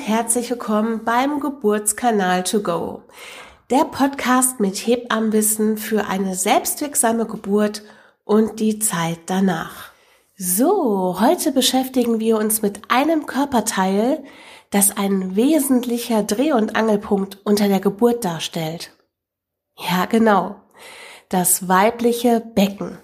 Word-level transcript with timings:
herzlich 0.00 0.50
willkommen 0.50 1.04
beim 1.04 1.40
Geburtskanal 1.40 2.44
to 2.44 2.62
go. 2.62 3.02
Der 3.70 3.84
Podcast 3.84 4.60
mit 4.60 4.76
Hebammenwissen 4.76 5.76
für 5.76 6.06
eine 6.06 6.34
selbstwirksame 6.34 7.26
Geburt 7.26 7.82
und 8.24 8.60
die 8.60 8.78
Zeit 8.78 9.18
danach. 9.26 9.90
So, 10.36 11.20
heute 11.20 11.52
beschäftigen 11.52 12.20
wir 12.20 12.38
uns 12.38 12.62
mit 12.62 12.80
einem 12.88 13.26
Körperteil, 13.26 14.24
das 14.70 14.96
ein 14.96 15.36
wesentlicher 15.36 16.22
Dreh- 16.22 16.52
und 16.52 16.74
Angelpunkt 16.74 17.38
unter 17.44 17.68
der 17.68 17.80
Geburt 17.80 18.24
darstellt. 18.24 18.92
Ja, 19.76 20.06
genau. 20.06 20.56
Das 21.28 21.68
weibliche 21.68 22.40
Becken. 22.40 22.98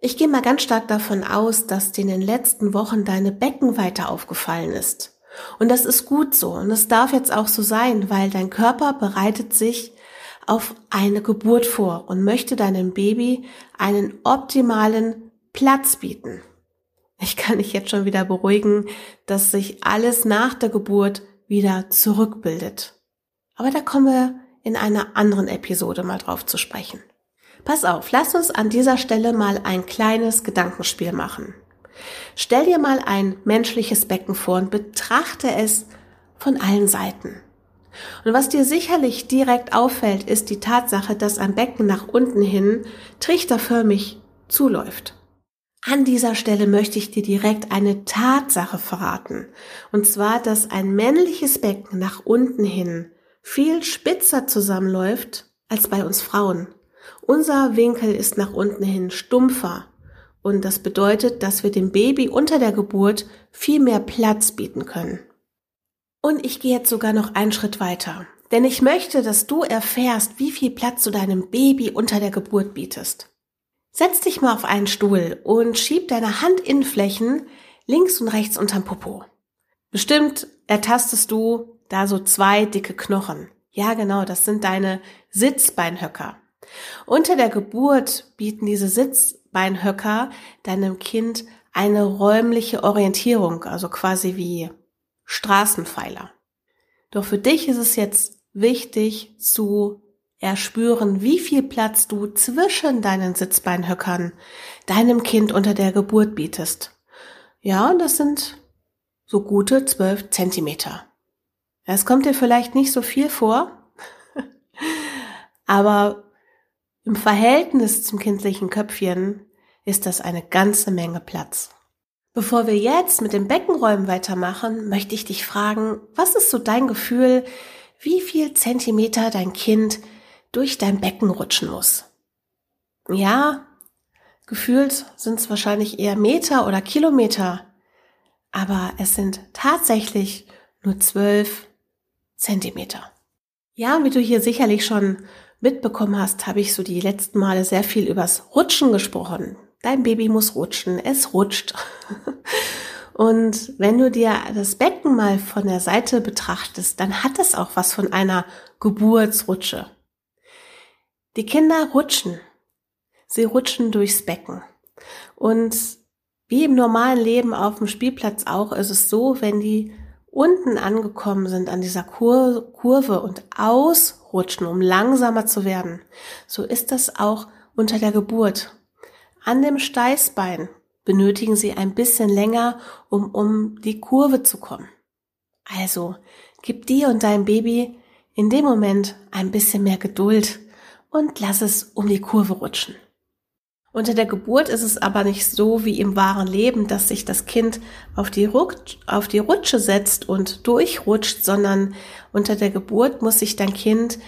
Ich 0.00 0.16
gehe 0.16 0.28
mal 0.28 0.42
ganz 0.42 0.62
stark 0.62 0.88
davon 0.88 1.24
aus, 1.24 1.66
dass 1.66 1.92
dir 1.92 2.02
in 2.02 2.08
den 2.08 2.22
letzten 2.22 2.72
Wochen 2.72 3.04
deine 3.04 3.32
Beckenweite 3.32 4.08
aufgefallen 4.08 4.72
ist. 4.72 5.19
Und 5.58 5.68
das 5.68 5.84
ist 5.84 6.06
gut 6.06 6.34
so. 6.34 6.52
Und 6.52 6.70
es 6.70 6.88
darf 6.88 7.12
jetzt 7.12 7.32
auch 7.32 7.48
so 7.48 7.62
sein, 7.62 8.10
weil 8.10 8.30
dein 8.30 8.50
Körper 8.50 8.92
bereitet 8.94 9.54
sich 9.54 9.92
auf 10.46 10.74
eine 10.90 11.22
Geburt 11.22 11.66
vor 11.66 12.06
und 12.08 12.24
möchte 12.24 12.56
deinem 12.56 12.92
Baby 12.92 13.44
einen 13.78 14.14
optimalen 14.24 15.30
Platz 15.52 15.96
bieten. 15.96 16.42
Ich 17.20 17.36
kann 17.36 17.58
dich 17.58 17.72
jetzt 17.72 17.90
schon 17.90 18.04
wieder 18.04 18.24
beruhigen, 18.24 18.86
dass 19.26 19.50
sich 19.50 19.84
alles 19.84 20.24
nach 20.24 20.54
der 20.54 20.70
Geburt 20.70 21.22
wieder 21.46 21.90
zurückbildet. 21.90 22.94
Aber 23.56 23.70
da 23.70 23.80
kommen 23.80 24.06
wir 24.06 24.34
in 24.62 24.76
einer 24.76 25.16
anderen 25.16 25.48
Episode 25.48 26.02
mal 26.02 26.18
drauf 26.18 26.46
zu 26.46 26.56
sprechen. 26.56 27.00
Pass 27.64 27.84
auf, 27.84 28.10
lass 28.10 28.34
uns 28.34 28.50
an 28.50 28.70
dieser 28.70 28.96
Stelle 28.96 29.32
mal 29.32 29.60
ein 29.64 29.84
kleines 29.84 30.44
Gedankenspiel 30.44 31.12
machen. 31.12 31.54
Stell 32.36 32.64
dir 32.66 32.78
mal 32.78 33.00
ein 33.04 33.36
menschliches 33.44 34.06
Becken 34.06 34.34
vor 34.34 34.58
und 34.58 34.70
betrachte 34.70 35.48
es 35.50 35.86
von 36.38 36.60
allen 36.60 36.88
Seiten. 36.88 37.40
Und 38.24 38.32
was 38.32 38.48
dir 38.48 38.64
sicherlich 38.64 39.26
direkt 39.28 39.74
auffällt, 39.74 40.24
ist 40.28 40.50
die 40.50 40.60
Tatsache, 40.60 41.16
dass 41.16 41.38
ein 41.38 41.54
Becken 41.54 41.86
nach 41.86 42.08
unten 42.08 42.42
hin 42.42 42.84
trichterförmig 43.18 44.20
zuläuft. 44.48 45.14
An 45.82 46.04
dieser 46.04 46.34
Stelle 46.34 46.66
möchte 46.66 46.98
ich 46.98 47.10
dir 47.10 47.22
direkt 47.22 47.72
eine 47.72 48.04
Tatsache 48.04 48.78
verraten. 48.78 49.46
Und 49.92 50.06
zwar, 50.06 50.40
dass 50.40 50.70
ein 50.70 50.94
männliches 50.94 51.58
Becken 51.58 51.98
nach 51.98 52.20
unten 52.24 52.64
hin 52.64 53.10
viel 53.42 53.82
spitzer 53.82 54.46
zusammenläuft 54.46 55.46
als 55.68 55.88
bei 55.88 56.04
uns 56.04 56.20
Frauen. 56.20 56.68
Unser 57.22 57.76
Winkel 57.76 58.14
ist 58.14 58.36
nach 58.36 58.52
unten 58.52 58.82
hin 58.82 59.10
stumpfer 59.10 59.86
und 60.42 60.64
das 60.64 60.78
bedeutet, 60.78 61.42
dass 61.42 61.62
wir 61.62 61.70
dem 61.70 61.92
Baby 61.92 62.28
unter 62.28 62.58
der 62.58 62.72
Geburt 62.72 63.26
viel 63.50 63.80
mehr 63.80 64.00
Platz 64.00 64.52
bieten 64.52 64.86
können. 64.86 65.20
Und 66.22 66.44
ich 66.44 66.60
gehe 66.60 66.76
jetzt 66.76 66.90
sogar 66.90 67.12
noch 67.12 67.34
einen 67.34 67.52
Schritt 67.52 67.80
weiter, 67.80 68.26
denn 68.50 68.64
ich 68.64 68.82
möchte, 68.82 69.22
dass 69.22 69.46
du 69.46 69.62
erfährst, 69.62 70.38
wie 70.38 70.50
viel 70.50 70.70
Platz 70.70 71.04
du 71.04 71.10
deinem 71.10 71.50
Baby 71.50 71.90
unter 71.90 72.20
der 72.20 72.30
Geburt 72.30 72.74
bietest. 72.74 73.28
Setz 73.92 74.20
dich 74.20 74.40
mal 74.40 74.54
auf 74.54 74.64
einen 74.64 74.86
Stuhl 74.86 75.40
und 75.44 75.78
schieb 75.78 76.08
deine 76.08 76.42
Handinnenflächen 76.42 77.46
links 77.86 78.20
und 78.20 78.28
rechts 78.28 78.56
unterm 78.56 78.84
Popo. 78.84 79.24
Bestimmt 79.90 80.46
ertastest 80.66 81.30
du 81.30 81.78
da 81.88 82.06
so 82.06 82.20
zwei 82.20 82.64
dicke 82.64 82.94
Knochen. 82.94 83.48
Ja, 83.72 83.94
genau, 83.94 84.24
das 84.24 84.44
sind 84.44 84.64
deine 84.64 85.00
Sitzbeinhöcker. 85.30 86.36
Unter 87.06 87.36
der 87.36 87.48
Geburt 87.48 88.32
bieten 88.36 88.66
diese 88.66 88.88
Sitzbeinhöcker 89.50 90.30
deinem 90.62 90.98
Kind 90.98 91.44
eine 91.72 92.04
räumliche 92.04 92.84
Orientierung, 92.84 93.64
also 93.64 93.88
quasi 93.88 94.36
wie 94.36 94.70
Straßenpfeiler. 95.24 96.32
Doch 97.10 97.24
für 97.24 97.38
dich 97.38 97.68
ist 97.68 97.76
es 97.76 97.96
jetzt 97.96 98.38
wichtig 98.52 99.36
zu 99.40 100.02
erspüren, 100.38 101.20
wie 101.20 101.38
viel 101.38 101.62
Platz 101.62 102.06
du 102.06 102.28
zwischen 102.28 103.02
deinen 103.02 103.34
Sitzbeinhöckern 103.34 104.32
deinem 104.86 105.22
Kind 105.22 105.52
unter 105.52 105.74
der 105.74 105.92
Geburt 105.92 106.34
bietest. 106.34 106.98
Ja, 107.60 107.90
und 107.90 107.98
das 107.98 108.16
sind 108.16 108.56
so 109.26 109.42
gute 109.42 109.84
zwölf 109.84 110.30
Zentimeter. 110.30 111.06
Es 111.84 112.06
kommt 112.06 112.24
dir 112.24 112.34
vielleicht 112.34 112.74
nicht 112.74 112.92
so 112.92 113.02
viel 113.02 113.28
vor, 113.28 113.92
aber 115.66 116.29
im 117.04 117.16
Verhältnis 117.16 118.04
zum 118.04 118.18
kindlichen 118.18 118.70
Köpfchen 118.70 119.46
ist 119.84 120.06
das 120.06 120.20
eine 120.20 120.42
ganze 120.42 120.90
Menge 120.90 121.20
Platz. 121.20 121.70
Bevor 122.32 122.66
wir 122.66 122.76
jetzt 122.76 123.22
mit 123.22 123.32
den 123.32 123.48
Beckenräumen 123.48 124.06
weitermachen, 124.06 124.88
möchte 124.88 125.14
ich 125.14 125.24
dich 125.24 125.44
fragen, 125.44 126.00
was 126.14 126.34
ist 126.34 126.50
so 126.50 126.58
dein 126.58 126.86
Gefühl, 126.86 127.44
wie 127.98 128.20
viel 128.20 128.54
Zentimeter 128.54 129.30
dein 129.30 129.52
Kind 129.52 129.98
durch 130.52 130.78
dein 130.78 131.00
Becken 131.00 131.30
rutschen 131.30 131.70
muss? 131.70 132.04
Ja, 133.08 133.66
gefühlt 134.46 135.06
sind 135.16 135.40
es 135.40 135.50
wahrscheinlich 135.50 135.98
eher 135.98 136.16
Meter 136.16 136.66
oder 136.66 136.80
Kilometer, 136.80 137.66
aber 138.52 138.92
es 138.98 139.16
sind 139.16 139.40
tatsächlich 139.52 140.46
nur 140.82 141.00
zwölf 141.00 141.66
Zentimeter. 142.36 143.10
Ja, 143.74 144.02
wie 144.04 144.10
du 144.10 144.20
hier 144.20 144.40
sicherlich 144.40 144.86
schon 144.86 145.24
mitbekommen 145.60 146.18
hast, 146.18 146.46
habe 146.46 146.60
ich 146.60 146.74
so 146.74 146.82
die 146.82 147.00
letzten 147.00 147.38
Male 147.38 147.64
sehr 147.64 147.84
viel 147.84 148.08
übers 148.08 148.44
Rutschen 148.54 148.92
gesprochen. 148.92 149.56
Dein 149.82 150.02
Baby 150.02 150.28
muss 150.28 150.54
rutschen, 150.54 150.98
es 150.98 151.32
rutscht. 151.32 151.74
Und 153.14 153.74
wenn 153.78 153.98
du 153.98 154.10
dir 154.10 154.34
das 154.54 154.76
Becken 154.76 155.14
mal 155.14 155.38
von 155.38 155.66
der 155.66 155.80
Seite 155.80 156.20
betrachtest, 156.20 157.00
dann 157.00 157.22
hat 157.22 157.38
es 157.38 157.54
auch 157.54 157.70
was 157.74 157.92
von 157.92 158.12
einer 158.12 158.46
Geburtsrutsche. 158.78 159.86
Die 161.36 161.44
Kinder 161.44 161.90
rutschen. 161.92 162.40
Sie 163.26 163.44
rutschen 163.44 163.92
durchs 163.92 164.24
Becken. 164.24 164.62
Und 165.36 165.76
wie 166.48 166.64
im 166.64 166.74
normalen 166.74 167.20
Leben 167.20 167.54
auf 167.54 167.76
dem 167.76 167.86
Spielplatz 167.86 168.44
auch, 168.46 168.72
ist 168.72 168.90
es 168.90 169.08
so, 169.08 169.40
wenn 169.40 169.60
die 169.60 169.92
unten 170.30 170.78
angekommen 170.78 171.46
sind 171.46 171.68
an 171.68 171.80
dieser 171.80 172.02
Kur 172.02 172.72
Kurve 172.72 173.20
und 173.20 173.44
ausrutschen, 174.30 174.66
um 174.66 174.80
langsamer 174.80 175.46
zu 175.46 175.64
werden, 175.64 176.00
so 176.46 176.64
ist 176.64 176.92
das 176.92 177.16
auch 177.16 177.48
unter 177.74 177.98
der 177.98 178.12
Geburt. 178.12 178.74
An 179.44 179.62
dem 179.62 179.78
Steißbein 179.78 180.68
benötigen 181.04 181.56
sie 181.56 181.72
ein 181.72 181.94
bisschen 181.94 182.28
länger, 182.28 182.78
um 183.08 183.34
um 183.34 183.80
die 183.80 184.00
Kurve 184.00 184.42
zu 184.42 184.58
kommen. 184.58 184.88
Also 185.64 186.16
gib 186.62 186.86
dir 186.86 187.08
und 187.08 187.22
deinem 187.22 187.44
Baby 187.44 187.98
in 188.34 188.50
dem 188.50 188.64
Moment 188.64 189.16
ein 189.30 189.50
bisschen 189.50 189.82
mehr 189.82 189.98
Geduld 189.98 190.60
und 191.10 191.40
lass 191.40 191.62
es 191.62 191.84
um 191.94 192.06
die 192.06 192.20
Kurve 192.20 192.54
rutschen. 192.54 192.96
Unter 193.92 194.14
der 194.14 194.26
Geburt 194.26 194.68
ist 194.68 194.82
es 194.82 194.98
aber 194.98 195.24
nicht 195.24 195.50
so 195.50 195.84
wie 195.84 195.98
im 195.98 196.14
wahren 196.14 196.46
Leben, 196.46 196.86
dass 196.86 197.08
sich 197.08 197.24
das 197.24 197.46
Kind 197.46 197.80
auf 198.14 198.30
die, 198.30 198.48
auf 199.06 199.26
die 199.26 199.38
Rutsche 199.38 199.80
setzt 199.80 200.28
und 200.28 200.66
durchrutscht, 200.66 201.44
sondern 201.44 201.94
unter 202.32 202.54
der 202.54 202.70
Geburt 202.70 203.20
muss 203.20 203.40
sich 203.40 203.56
dein 203.56 203.74
Kind 203.74 204.18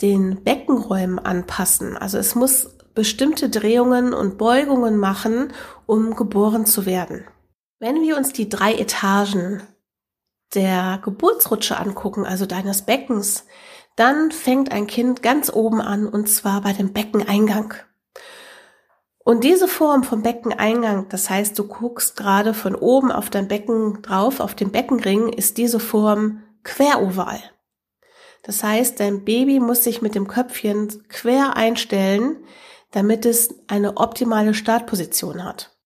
den 0.00 0.44
Beckenräumen 0.44 1.18
anpassen. 1.18 1.96
Also 1.96 2.18
es 2.18 2.36
muss 2.36 2.70
bestimmte 2.94 3.48
Drehungen 3.48 4.14
und 4.14 4.38
Beugungen 4.38 4.96
machen, 4.96 5.52
um 5.86 6.14
geboren 6.14 6.66
zu 6.66 6.86
werden. 6.86 7.24
Wenn 7.80 8.02
wir 8.02 8.16
uns 8.16 8.32
die 8.32 8.48
drei 8.48 8.74
Etagen 8.74 9.62
der 10.54 11.00
Geburtsrutsche 11.02 11.78
angucken, 11.78 12.24
also 12.24 12.46
deines 12.46 12.82
Beckens, 12.82 13.44
dann 13.96 14.30
fängt 14.30 14.70
ein 14.70 14.86
Kind 14.86 15.22
ganz 15.22 15.52
oben 15.52 15.80
an 15.80 16.06
und 16.06 16.28
zwar 16.28 16.60
bei 16.60 16.72
dem 16.72 16.92
Beckeneingang. 16.92 17.74
Und 19.26 19.42
diese 19.42 19.66
Form 19.66 20.04
vom 20.04 20.22
Beckeneingang, 20.22 21.08
das 21.08 21.28
heißt, 21.28 21.58
du 21.58 21.66
guckst 21.66 22.16
gerade 22.16 22.54
von 22.54 22.76
oben 22.76 23.10
auf 23.10 23.28
dein 23.28 23.48
Becken 23.48 24.00
drauf, 24.00 24.38
auf 24.38 24.54
den 24.54 24.70
Beckenring, 24.70 25.30
ist 25.30 25.58
diese 25.58 25.80
Form 25.80 26.44
queroval. 26.62 27.40
Das 28.44 28.62
heißt, 28.62 29.00
dein 29.00 29.24
Baby 29.24 29.58
muss 29.58 29.82
sich 29.82 30.00
mit 30.00 30.14
dem 30.14 30.28
Köpfchen 30.28 31.02
quer 31.08 31.56
einstellen, 31.56 32.36
damit 32.92 33.26
es 33.26 33.52
eine 33.66 33.96
optimale 33.96 34.54
Startposition 34.54 35.42
hat. 35.42 35.76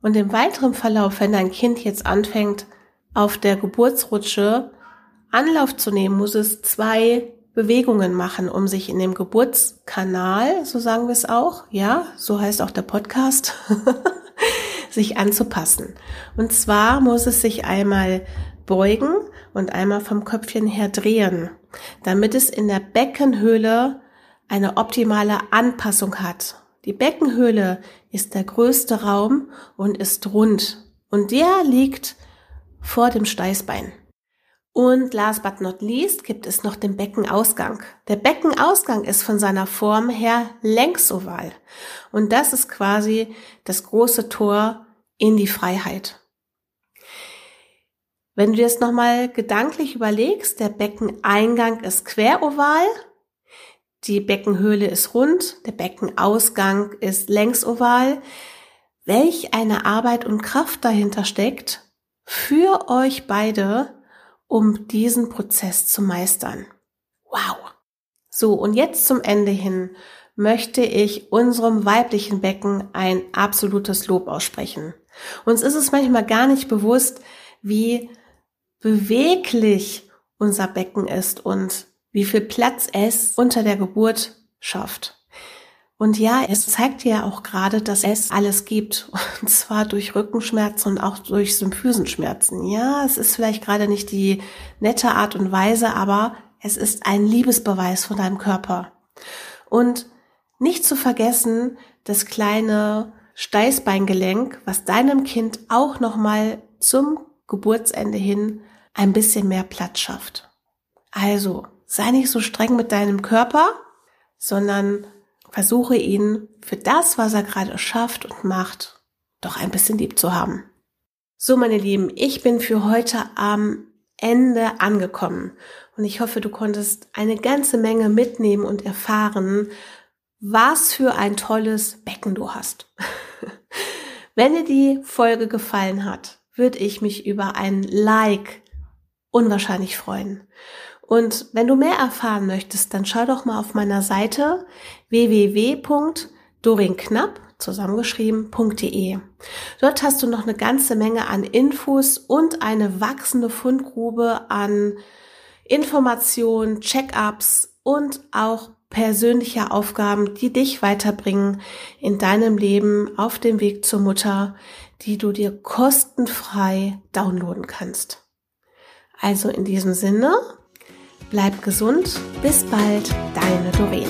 Und 0.00 0.16
im 0.16 0.32
weiteren 0.32 0.72
Verlauf, 0.72 1.20
wenn 1.20 1.32
dein 1.32 1.50
Kind 1.50 1.84
jetzt 1.84 2.06
anfängt, 2.06 2.64
auf 3.12 3.36
der 3.36 3.56
Geburtsrutsche 3.56 4.70
Anlauf 5.30 5.76
zu 5.76 5.90
nehmen, 5.90 6.16
muss 6.16 6.34
es 6.34 6.62
zwei 6.62 7.30
Bewegungen 7.56 8.12
machen, 8.12 8.50
um 8.50 8.68
sich 8.68 8.90
in 8.90 8.98
dem 8.98 9.14
Geburtskanal, 9.14 10.66
so 10.66 10.78
sagen 10.78 11.06
wir 11.06 11.12
es 11.12 11.24
auch, 11.24 11.64
ja, 11.70 12.04
so 12.18 12.38
heißt 12.38 12.60
auch 12.60 12.70
der 12.70 12.82
Podcast, 12.82 13.54
sich 14.90 15.16
anzupassen. 15.16 15.94
Und 16.36 16.52
zwar 16.52 17.00
muss 17.00 17.26
es 17.26 17.40
sich 17.40 17.64
einmal 17.64 18.26
beugen 18.66 19.14
und 19.54 19.72
einmal 19.72 20.02
vom 20.02 20.26
Köpfchen 20.26 20.66
her 20.66 20.90
drehen, 20.90 21.48
damit 22.02 22.34
es 22.34 22.50
in 22.50 22.68
der 22.68 22.80
Beckenhöhle 22.80 24.02
eine 24.48 24.76
optimale 24.76 25.38
Anpassung 25.50 26.16
hat. 26.16 26.56
Die 26.84 26.92
Beckenhöhle 26.92 27.80
ist 28.10 28.34
der 28.34 28.44
größte 28.44 29.02
Raum 29.02 29.48
und 29.78 29.96
ist 29.96 30.30
rund 30.30 30.84
und 31.10 31.30
der 31.30 31.64
liegt 31.64 32.16
vor 32.82 33.08
dem 33.08 33.24
Steißbein. 33.24 33.92
Und 34.76 35.14
last 35.14 35.42
but 35.42 35.62
not 35.62 35.80
least 35.80 36.22
gibt 36.22 36.46
es 36.46 36.62
noch 36.62 36.76
den 36.76 36.98
Beckenausgang. 36.98 37.82
Der 38.08 38.16
Beckenausgang 38.16 39.04
ist 39.04 39.22
von 39.22 39.38
seiner 39.38 39.66
Form 39.66 40.10
her 40.10 40.50
längsoval. 40.60 41.50
Und 42.12 42.30
das 42.30 42.52
ist 42.52 42.68
quasi 42.68 43.34
das 43.64 43.84
große 43.84 44.28
Tor 44.28 44.84
in 45.16 45.38
die 45.38 45.46
Freiheit. 45.46 46.20
Wenn 48.34 48.52
du 48.52 48.60
jetzt 48.60 48.82
nochmal 48.82 49.30
gedanklich 49.30 49.94
überlegst, 49.94 50.60
der 50.60 50.68
Beckeneingang 50.68 51.80
ist 51.80 52.04
queroval, 52.04 52.84
die 54.04 54.20
Beckenhöhle 54.20 54.88
ist 54.88 55.14
rund, 55.14 55.64
der 55.64 55.72
Beckenausgang 55.72 56.92
ist 57.00 57.30
längsoval. 57.30 58.20
Welch 59.06 59.54
eine 59.54 59.86
Arbeit 59.86 60.26
und 60.26 60.42
Kraft 60.42 60.84
dahinter 60.84 61.24
steckt 61.24 61.80
für 62.26 62.90
euch 62.90 63.26
beide, 63.26 63.95
um 64.46 64.88
diesen 64.88 65.28
Prozess 65.28 65.86
zu 65.86 66.02
meistern. 66.02 66.66
Wow. 67.24 67.56
So, 68.30 68.54
und 68.54 68.74
jetzt 68.74 69.06
zum 69.06 69.22
Ende 69.22 69.52
hin 69.52 69.96
möchte 70.34 70.82
ich 70.82 71.32
unserem 71.32 71.84
weiblichen 71.84 72.40
Becken 72.40 72.88
ein 72.92 73.22
absolutes 73.32 74.06
Lob 74.06 74.28
aussprechen. 74.28 74.94
Uns 75.46 75.62
ist 75.62 75.74
es 75.74 75.92
manchmal 75.92 76.26
gar 76.26 76.46
nicht 76.46 76.68
bewusst, 76.68 77.20
wie 77.62 78.10
beweglich 78.80 80.10
unser 80.38 80.68
Becken 80.68 81.08
ist 81.08 81.44
und 81.44 81.86
wie 82.12 82.24
viel 82.24 82.42
Platz 82.42 82.88
es 82.92 83.32
unter 83.32 83.62
der 83.62 83.76
Geburt 83.76 84.36
schafft. 84.60 85.25
Und 85.98 86.18
ja, 86.18 86.42
es 86.48 86.66
zeigt 86.66 87.04
ja 87.04 87.24
auch 87.24 87.42
gerade, 87.42 87.80
dass 87.80 88.04
es 88.04 88.30
alles 88.30 88.64
gibt. 88.66 89.10
Und 89.40 89.48
zwar 89.48 89.86
durch 89.86 90.14
Rückenschmerzen 90.14 90.92
und 90.92 90.98
auch 90.98 91.18
durch 91.18 91.56
Symphysenschmerzen. 91.56 92.64
Ja, 92.64 93.04
es 93.04 93.16
ist 93.16 93.34
vielleicht 93.34 93.64
gerade 93.64 93.88
nicht 93.88 94.10
die 94.10 94.42
nette 94.80 95.12
Art 95.12 95.36
und 95.36 95.52
Weise, 95.52 95.94
aber 95.94 96.34
es 96.60 96.76
ist 96.76 97.06
ein 97.06 97.26
Liebesbeweis 97.26 98.04
von 98.04 98.16
deinem 98.18 98.38
Körper. 98.38 98.92
Und 99.70 100.06
nicht 100.58 100.84
zu 100.84 100.96
vergessen, 100.96 101.78
das 102.04 102.26
kleine 102.26 103.12
Steißbeingelenk, 103.34 104.60
was 104.64 104.84
deinem 104.84 105.24
Kind 105.24 105.60
auch 105.68 106.00
nochmal 106.00 106.62
zum 106.78 107.20
Geburtsende 107.46 108.18
hin 108.18 108.62
ein 108.94 109.12
bisschen 109.12 109.48
mehr 109.48 109.62
Platz 109.62 110.00
schafft. 110.00 110.50
Also, 111.10 111.66
sei 111.84 112.10
nicht 112.10 112.30
so 112.30 112.40
streng 112.40 112.76
mit 112.76 112.92
deinem 112.92 113.22
Körper, 113.22 113.68
sondern 114.38 115.06
versuche 115.50 115.96
ihn 115.96 116.48
für 116.64 116.76
das, 116.76 117.18
was 117.18 117.34
er 117.34 117.42
gerade 117.42 117.78
schafft 117.78 118.24
und 118.24 118.44
macht, 118.44 119.02
doch 119.40 119.56
ein 119.56 119.70
bisschen 119.70 119.98
lieb 119.98 120.18
zu 120.18 120.34
haben. 120.34 120.64
So, 121.36 121.56
meine 121.56 121.78
Lieben, 121.78 122.10
ich 122.14 122.42
bin 122.42 122.60
für 122.60 122.84
heute 122.84 123.24
am 123.34 123.86
Ende 124.16 124.80
angekommen 124.80 125.52
und 125.96 126.04
ich 126.04 126.20
hoffe, 126.20 126.40
du 126.40 126.48
konntest 126.48 127.08
eine 127.12 127.36
ganze 127.36 127.76
Menge 127.76 128.08
mitnehmen 128.08 128.64
und 128.64 128.86
erfahren, 128.86 129.68
was 130.40 130.92
für 130.92 131.14
ein 131.14 131.36
tolles 131.36 132.02
Becken 132.04 132.34
du 132.34 132.52
hast. 132.52 132.92
Wenn 134.34 134.54
dir 134.54 134.64
die 134.64 135.00
Folge 135.02 135.48
gefallen 135.48 136.04
hat, 136.04 136.40
würde 136.54 136.78
ich 136.78 137.02
mich 137.02 137.26
über 137.26 137.56
ein 137.56 137.82
Like 137.82 138.62
unwahrscheinlich 139.30 139.96
freuen. 139.96 140.46
Und 141.06 141.46
wenn 141.52 141.68
du 141.68 141.76
mehr 141.76 141.96
erfahren 141.96 142.46
möchtest, 142.46 142.92
dann 142.92 143.04
schau 143.04 143.24
doch 143.26 143.44
mal 143.44 143.60
auf 143.60 143.74
meiner 143.74 144.02
Seite 144.02 144.66
www.dorinknapp 145.08 147.40
zusammengeschrieben.de. 147.58 149.18
Dort 149.80 150.02
hast 150.02 150.20
du 150.22 150.26
noch 150.26 150.42
eine 150.42 150.54
ganze 150.54 150.96
Menge 150.96 151.28
an 151.28 151.44
Infos 151.44 152.18
und 152.18 152.62
eine 152.62 153.00
wachsende 153.00 153.50
Fundgrube 153.50 154.50
an 154.50 154.94
Informationen, 155.64 156.80
Check-ups 156.80 157.76
und 157.82 158.20
auch 158.32 158.70
persönliche 158.90 159.70
Aufgaben, 159.70 160.34
die 160.34 160.52
dich 160.52 160.82
weiterbringen 160.82 161.60
in 162.00 162.18
deinem 162.18 162.58
Leben 162.58 163.16
auf 163.18 163.38
dem 163.38 163.60
Weg 163.60 163.84
zur 163.84 164.00
Mutter, 164.00 164.56
die 165.02 165.18
du 165.18 165.32
dir 165.32 165.50
kostenfrei 165.50 167.00
downloaden 167.12 167.66
kannst. 167.66 168.24
Also 169.20 169.48
in 169.48 169.64
diesem 169.64 169.94
Sinne, 169.94 170.34
bleib 171.30 171.62
gesund, 171.62 172.20
bis 172.42 172.64
bald, 172.64 173.14
deine 173.34 173.70
Doreen. 173.76 174.08